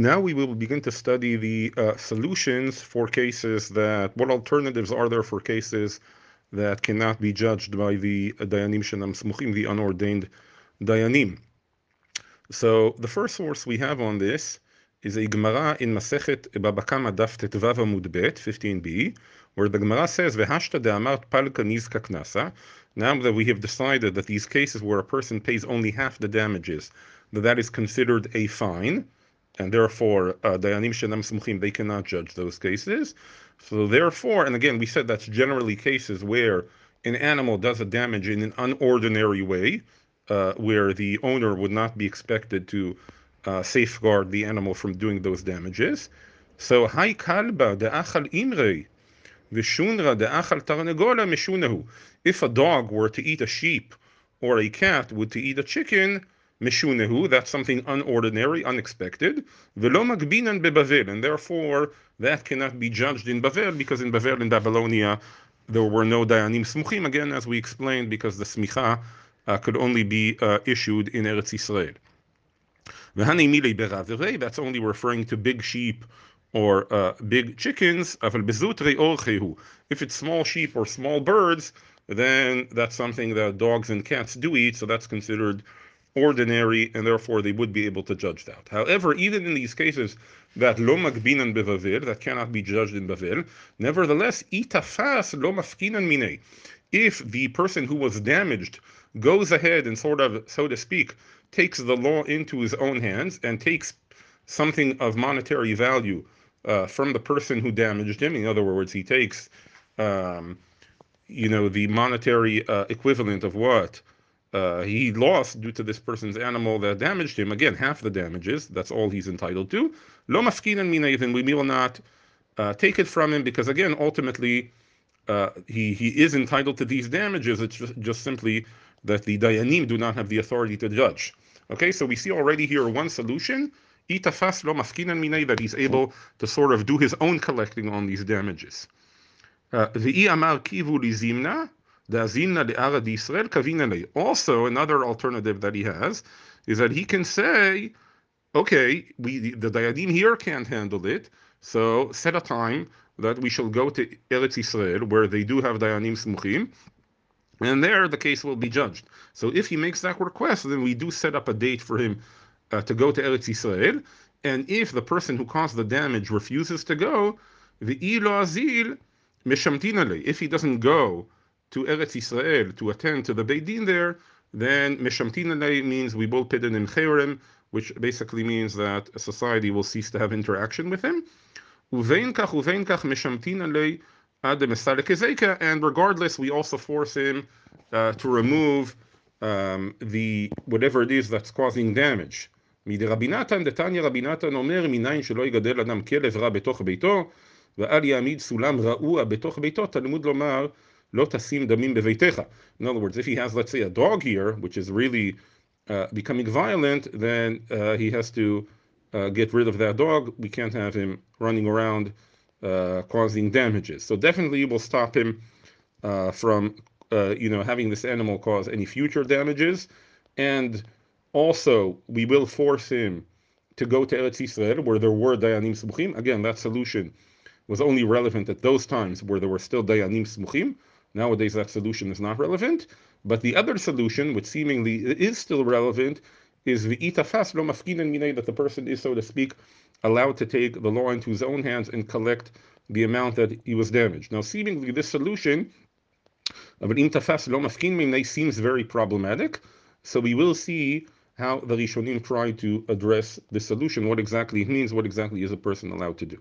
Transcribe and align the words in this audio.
Now 0.00 0.20
we 0.20 0.32
will 0.32 0.54
begin 0.54 0.80
to 0.82 0.92
study 0.92 1.34
the 1.34 1.74
uh, 1.76 1.96
solutions 1.96 2.80
for 2.80 3.08
cases 3.08 3.68
that, 3.70 4.16
what 4.16 4.30
alternatives 4.30 4.92
are 4.92 5.08
there 5.08 5.24
for 5.24 5.40
cases 5.40 5.98
that 6.52 6.82
cannot 6.82 7.20
be 7.20 7.32
judged 7.32 7.76
by 7.76 7.96
the 7.96 8.32
Dayanim 8.34 8.84
Shenam 8.84 9.12
Smuchim, 9.20 9.52
the 9.52 9.64
unordained 9.64 10.28
Dayanim. 10.80 11.40
So 12.52 12.94
the 13.00 13.08
first 13.08 13.34
source 13.34 13.66
we 13.66 13.76
have 13.78 14.00
on 14.00 14.18
this 14.18 14.60
is 15.02 15.16
a 15.16 15.26
Gemara 15.26 15.76
in 15.80 15.92
Masechet 15.96 16.62
Baba 16.62 16.82
Kama 16.82 17.12
Daf 17.12 17.36
Tetvav 17.36 17.78
Amud 17.78 18.12
Bet, 18.12 18.36
15b, 18.36 19.16
where 19.56 19.68
the 19.68 19.80
Gemara 19.80 20.06
says, 20.06 20.36
Vehashta 20.36 20.80
de'amart 20.80 21.24
palga 21.28 21.64
nizka 21.64 22.00
knasa. 22.00 22.52
Now 22.94 23.20
that 23.20 23.32
we 23.32 23.46
have 23.46 23.60
decided 23.60 24.14
that 24.14 24.26
these 24.26 24.46
cases 24.46 24.80
where 24.80 25.00
a 25.00 25.04
person 25.04 25.40
pays 25.40 25.64
only 25.64 25.90
half 25.90 26.20
the 26.20 26.28
damages, 26.28 26.92
that 27.32 27.40
that 27.40 27.58
is 27.58 27.68
considered 27.68 28.28
a 28.34 28.46
fine, 28.46 29.04
and 29.58 29.72
therefore 29.72 30.30
uh, 30.44 30.56
dayanim 30.56 30.92
shenam 30.92 31.22
smuchim 31.22 31.60
they 31.60 31.70
cannot 31.70 32.04
judge 32.04 32.34
those 32.34 32.58
cases. 32.58 33.14
So 33.60 33.86
therefore, 33.86 34.46
and 34.46 34.54
again, 34.54 34.78
we 34.78 34.86
said 34.86 35.08
that's 35.08 35.26
generally 35.26 35.76
cases 35.76 36.22
where 36.22 36.66
an 37.04 37.16
animal 37.16 37.58
does 37.58 37.80
a 37.80 37.84
damage 37.84 38.28
in 38.28 38.42
an 38.42 38.52
unordinary 38.52 39.46
way, 39.46 39.82
uh, 40.28 40.52
where 40.54 40.92
the 40.92 41.18
owner 41.22 41.54
would 41.54 41.72
not 41.72 41.98
be 41.98 42.06
expected 42.06 42.68
to 42.68 42.96
uh, 43.44 43.62
safeguard 43.62 44.30
the 44.30 44.44
animal 44.44 44.74
from 44.74 44.96
doing 44.96 45.22
those 45.22 45.42
damages. 45.42 46.08
So 46.58 46.86
hai 46.86 47.14
kalba 47.14 47.78
de 47.78 47.90
achal 47.90 48.30
imrei 48.32 48.86
tarnegola. 49.52 51.84
If 52.24 52.42
a 52.42 52.48
dog 52.48 52.90
were 52.90 53.08
to 53.08 53.22
eat 53.22 53.40
a 53.40 53.46
sheep 53.46 53.94
or 54.40 54.58
a 54.58 54.68
cat 54.68 55.12
would 55.12 55.32
to 55.32 55.40
eat 55.40 55.58
a 55.58 55.62
chicken, 55.62 56.26
Meshunehu, 56.60 57.30
that's 57.30 57.50
something 57.50 57.82
unordinary, 57.82 58.64
unexpected. 58.64 59.44
Velo 59.76 60.02
magbinan 60.02 60.60
bebavel, 60.60 61.08
and 61.08 61.22
therefore 61.22 61.92
that 62.18 62.44
cannot 62.44 62.80
be 62.80 62.90
judged 62.90 63.28
in 63.28 63.40
Bavel 63.40 63.78
because 63.78 64.00
in 64.00 64.10
Bavel 64.10 64.40
in 64.40 64.48
Babylonia 64.48 65.20
there 65.68 65.84
were 65.84 66.04
no 66.04 66.24
dayanim 66.24 66.64
smuchim. 66.66 67.06
Again, 67.06 67.32
as 67.32 67.46
we 67.46 67.58
explained, 67.58 68.10
because 68.10 68.38
the 68.38 68.44
smicha 68.44 68.98
uh, 69.46 69.58
could 69.58 69.76
only 69.76 70.02
be 70.02 70.36
uh, 70.40 70.58
issued 70.64 71.08
in 71.08 71.24
Eretz 71.24 71.52
Yisrael. 71.54 71.94
That's 74.40 74.58
only 74.58 74.78
referring 74.80 75.24
to 75.26 75.36
big 75.36 75.62
sheep 75.62 76.04
or 76.52 76.92
uh, 76.92 77.12
big 77.28 77.56
chickens. 77.56 78.16
If 78.22 80.02
it's 80.02 80.14
small 80.14 80.44
sheep 80.44 80.76
or 80.76 80.86
small 80.86 81.20
birds, 81.20 81.72
then 82.08 82.68
that's 82.72 82.96
something 82.96 83.34
that 83.34 83.58
dogs 83.58 83.90
and 83.90 84.04
cats 84.04 84.34
do 84.34 84.56
eat, 84.56 84.76
so 84.76 84.86
that's 84.86 85.06
considered 85.06 85.62
ordinary, 86.22 86.90
and 86.94 87.06
therefore 87.06 87.42
they 87.42 87.52
would 87.52 87.72
be 87.72 87.86
able 87.86 88.02
to 88.04 88.14
judge 88.14 88.44
that. 88.44 88.68
However, 88.70 89.14
even 89.14 89.46
in 89.46 89.54
these 89.54 89.74
cases 89.74 90.16
that 90.56 90.78
lo 90.78 90.96
magbinan 90.96 91.54
bevavel, 91.54 92.04
that 92.04 92.20
cannot 92.20 92.52
be 92.52 92.62
judged 92.62 92.94
in 92.94 93.06
bavel, 93.06 93.46
nevertheless, 93.78 94.42
itafas 94.52 95.40
lo 95.40 95.52
mafkinan 95.52 96.08
mine. 96.08 96.38
If 96.92 97.18
the 97.18 97.48
person 97.48 97.84
who 97.84 97.96
was 97.96 98.20
damaged 98.20 98.80
goes 99.20 99.52
ahead 99.52 99.86
and 99.86 99.98
sort 99.98 100.20
of, 100.20 100.44
so 100.46 100.68
to 100.68 100.76
speak, 100.76 101.14
takes 101.52 101.78
the 101.78 101.96
law 101.96 102.22
into 102.24 102.60
his 102.60 102.74
own 102.74 103.00
hands 103.00 103.40
and 103.42 103.60
takes 103.60 103.94
something 104.46 104.98
of 105.00 105.16
monetary 105.16 105.74
value 105.74 106.24
uh, 106.64 106.86
from 106.86 107.12
the 107.12 107.20
person 107.20 107.60
who 107.60 107.70
damaged 107.70 108.22
him. 108.22 108.34
In 108.34 108.46
other 108.46 108.64
words, 108.64 108.92
he 108.92 109.02
takes, 109.02 109.48
um, 109.98 110.58
you 111.26 111.48
know, 111.48 111.68
the 111.68 111.86
monetary 111.86 112.66
uh, 112.68 112.84
equivalent 112.88 113.44
of 113.44 113.54
what 113.54 114.00
uh, 114.52 114.82
he 114.82 115.12
lost 115.12 115.60
due 115.60 115.72
to 115.72 115.82
this 115.82 115.98
person's 115.98 116.36
animal 116.36 116.78
that 116.78 116.98
damaged 116.98 117.38
him. 117.38 117.52
Again, 117.52 117.74
half 117.74 118.00
the 118.00 118.10
damages. 118.10 118.68
That's 118.68 118.90
all 118.90 119.10
he's 119.10 119.28
entitled 119.28 119.70
to. 119.72 119.94
Lo 120.28 120.40
mafkinan 120.40 120.90
minayvin. 120.90 121.34
We 121.34 121.42
will 121.42 121.64
not 121.64 122.00
uh, 122.56 122.72
take 122.74 122.98
it 122.98 123.06
from 123.06 123.32
him 123.32 123.42
because 123.42 123.68
again, 123.68 123.94
ultimately, 124.00 124.72
uh, 125.28 125.50
he 125.66 125.92
he 125.92 126.08
is 126.08 126.34
entitled 126.34 126.78
to 126.78 126.84
these 126.86 127.08
damages. 127.08 127.60
It's 127.60 127.76
just, 127.76 127.98
just 127.98 128.22
simply 128.22 128.64
that 129.04 129.24
the 129.24 129.38
dayanim 129.38 129.86
do 129.86 129.98
not 129.98 130.14
have 130.14 130.28
the 130.28 130.38
authority 130.38 130.76
to 130.78 130.88
judge. 130.88 131.34
Okay, 131.70 131.92
so 131.92 132.06
we 132.06 132.16
see 132.16 132.30
already 132.30 132.66
here 132.66 132.88
one 132.88 133.10
solution. 133.10 133.70
Itafas 134.08 134.64
lo 134.64 134.72
mafkinan 134.72 135.20
minay 135.20 135.46
that 135.46 135.60
he's 135.60 135.74
able 135.74 136.14
to 136.38 136.46
sort 136.46 136.72
of 136.72 136.86
do 136.86 136.96
his 136.96 137.14
own 137.20 137.38
collecting 137.38 137.90
on 137.90 138.06
these 138.06 138.24
damages. 138.24 138.88
Uh, 139.70 139.88
the 139.94 140.28
amar 140.28 140.58
kivu 140.60 140.98
lizimna 140.98 141.68
also, 144.14 144.66
another 144.66 145.04
alternative 145.04 145.60
that 145.60 145.74
he 145.74 145.82
has 145.82 146.22
is 146.66 146.78
that 146.78 146.90
he 146.90 147.04
can 147.04 147.24
say, 147.24 147.92
okay, 148.54 149.04
we 149.18 149.50
the 149.50 149.70
Dayanim 149.70 150.10
here 150.10 150.34
can't 150.36 150.66
handle 150.66 151.04
it, 151.06 151.28
so 151.60 152.10
set 152.12 152.34
a 152.34 152.40
time 152.40 152.88
that 153.18 153.38
we 153.38 153.50
shall 153.50 153.68
go 153.68 153.90
to 153.90 154.06
Eretz 154.30 154.56
Israel, 154.56 155.04
where 155.06 155.26
they 155.26 155.44
do 155.44 155.60
have 155.60 155.78
Dayanim 155.80 156.16
Smuchim, 156.16 156.70
and 157.60 157.84
there 157.84 158.08
the 158.08 158.16
case 158.16 158.42
will 158.42 158.56
be 158.56 158.70
judged. 158.70 159.06
So 159.34 159.48
if 159.54 159.66
he 159.66 159.76
makes 159.76 160.00
that 160.00 160.18
request, 160.18 160.66
then 160.68 160.82
we 160.82 160.94
do 160.94 161.10
set 161.10 161.34
up 161.34 161.48
a 161.48 161.52
date 161.52 161.82
for 161.82 161.98
him 161.98 162.22
uh, 162.72 162.80
to 162.82 162.94
go 162.94 163.12
to 163.12 163.20
Eretz 163.20 163.48
Israel, 163.50 164.00
and 164.44 164.70
if 164.70 164.92
the 164.92 165.02
person 165.02 165.36
who 165.36 165.44
caused 165.44 165.76
the 165.76 165.84
damage 165.84 166.30
refuses 166.30 166.84
to 166.84 166.94
go, 166.96 167.38
the 167.80 167.98
ilo 168.16 168.42
azil. 168.42 168.96
If 169.44 170.40
he 170.40 170.48
doesn't 170.48 170.80
go 170.80 171.26
to 171.71 171.85
Eretz 171.85 172.15
Israel 172.15 172.71
to 172.73 172.91
attend 172.91 173.25
to 173.25 173.33
the 173.33 173.43
Beit 173.43 173.65
Din 173.65 173.85
there, 173.85 174.19
then 174.53 174.97
Meshamtin 174.97 175.57
means 175.85 176.15
we 176.15 176.27
will 176.27 176.45
put 176.45 176.63
in 176.63 176.87
Cherem, 176.87 177.39
which 177.71 177.91
basically 177.99 178.43
means 178.43 178.75
that 178.75 179.09
a 179.15 179.19
society 179.19 179.71
will 179.71 179.83
cease 179.83 180.11
to 180.11 180.19
have 180.19 180.31
interaction 180.31 180.89
with 180.89 181.03
him. 181.03 181.23
And 181.91 182.37
regardless, 185.83 186.39
we 186.39 186.49
also 186.51 186.77
force 186.77 187.13
him 187.15 187.47
uh, 187.91 188.13
to 188.13 188.29
remove 188.29 188.95
um, 189.41 189.95
the 189.99 190.51
whatever 190.65 191.01
it 191.01 191.11
is 191.11 191.29
that's 191.29 191.51
causing 191.51 191.93
damage. 191.93 192.49
מדרבי 192.85 193.27
נתן, 193.27 193.63
דתניא 193.63 194.01
רבי 194.01 194.21
נתן 194.21 194.55
אומר, 194.55 194.87
מניין 194.87 195.23
שלא 195.23 195.45
יגדל 195.45 195.79
אדם 195.79 196.01
כלב 196.01 196.37
רע 196.37 196.49
בתוך 196.49 196.81
ביתו, 196.81 197.31
ואל 197.77 198.03
יעמיד 198.03 198.39
סולם 198.39 198.79
רעוע 198.79 199.23
בתוך 199.23 199.59
ביתו, 199.59 199.87
תלמוד 199.87 200.25
לומר, 200.25 200.67
lo 201.12 201.26
tasim 201.26 201.68
damim 201.68 201.94
beveitecha. 201.94 202.46
In 202.80 202.86
other 202.86 203.00
words, 203.00 203.16
if 203.18 203.26
he 203.26 203.34
has, 203.36 203.54
let's 203.54 203.72
say, 203.72 203.82
a 203.82 203.90
dog 203.90 204.22
here, 204.22 204.52
which 204.54 204.76
is 204.76 204.90
really 204.90 205.36
uh, 205.88 206.06
becoming 206.12 206.46
violent, 206.46 207.08
then 207.12 207.60
uh, 207.70 207.96
he 207.96 208.10
has 208.10 208.30
to 208.32 208.66
uh, 209.14 209.28
get 209.30 209.52
rid 209.54 209.68
of 209.68 209.78
that 209.78 209.96
dog. 209.96 210.34
We 210.38 210.48
can't 210.48 210.74
have 210.74 210.94
him 210.94 211.22
running 211.38 211.66
around 211.66 212.12
uh, 212.62 213.02
causing 213.08 213.50
damages. 213.50 214.04
So 214.04 214.16
definitely, 214.16 214.64
we'll 214.64 214.78
stop 214.78 215.16
him 215.16 215.40
uh, 216.02 216.30
from, 216.30 216.76
uh, 217.12 217.30
you 217.30 217.48
know, 217.48 217.62
having 217.62 217.90
this 217.90 218.04
animal 218.04 218.38
cause 218.38 218.68
any 218.68 218.84
future 218.84 219.24
damages, 219.24 219.88
and 220.36 220.82
also 221.32 221.98
we 222.06 222.24
will 222.24 222.46
force 222.46 222.88
him 222.88 223.24
to 223.76 223.86
go 223.86 224.04
to 224.04 224.16
Eretz 224.16 224.40
Yisrael, 224.40 224.84
where 224.84 224.98
there 224.98 225.12
were 225.12 225.36
dayanim 225.36 225.76
smuchim. 225.76 226.16
Again, 226.16 226.42
that 226.42 226.58
solution 226.58 227.12
was 227.68 227.80
only 227.80 228.02
relevant 228.02 228.48
at 228.48 228.60
those 228.62 228.86
times 228.86 229.22
where 229.22 229.38
there 229.40 229.48
were 229.48 229.58
still 229.58 229.84
dayanim 229.84 230.26
smuchim. 230.26 230.74
Nowadays, 231.18 231.54
that 231.54 231.68
solution 231.68 232.12
is 232.12 232.20
not 232.20 232.38
relevant. 232.38 232.86
But 233.24 233.40
the 233.40 233.56
other 233.56 233.76
solution, 233.76 234.34
which 234.34 234.46
seemingly 234.46 234.94
is 235.28 235.36
still 235.36 235.64
relevant, 235.64 236.20
is 236.64 236.84
the 236.84 236.96
itafas 237.08 237.52
minay, 237.54 238.32
that 238.36 238.46
the 238.46 238.52
person 238.52 238.86
is, 238.86 239.02
so 239.02 239.14
to 239.14 239.22
speak, 239.22 239.52
allowed 240.04 240.36
to 240.36 240.46
take 240.46 240.80
the 240.80 240.92
law 240.98 241.10
into 241.10 241.30
his 241.30 241.42
own 241.42 241.60
hands 241.64 241.88
and 241.88 242.08
collect 242.08 242.52
the 242.88 243.02
amount 243.02 243.34
that 243.34 243.50
he 243.64 243.74
was 243.74 243.90
damaged. 243.90 244.30
Now, 244.30 244.42
seemingly, 244.42 244.92
this 244.92 245.08
solution 245.08 245.72
of 246.80 246.92
an 246.92 246.98
intafas 246.98 247.48
lo 247.48 247.58
minay 247.58 248.24
seems 248.24 248.56
very 248.58 248.84
problematic. 248.84 249.60
So 250.04 250.20
we 250.20 250.34
will 250.34 250.54
see 250.54 251.08
how 251.36 251.60
the 251.60 251.76
Rishonim 251.76 252.22
try 252.22 252.52
to 252.52 252.84
address 252.88 253.40
this 253.50 253.66
solution, 253.66 254.08
what 254.08 254.20
exactly 254.20 254.62
it 254.62 254.68
means, 254.68 254.94
what 254.94 255.04
exactly 255.04 255.42
is 255.42 255.50
a 255.50 255.56
person 255.56 255.90
allowed 255.90 256.18
to 256.18 256.26
do. 256.26 256.38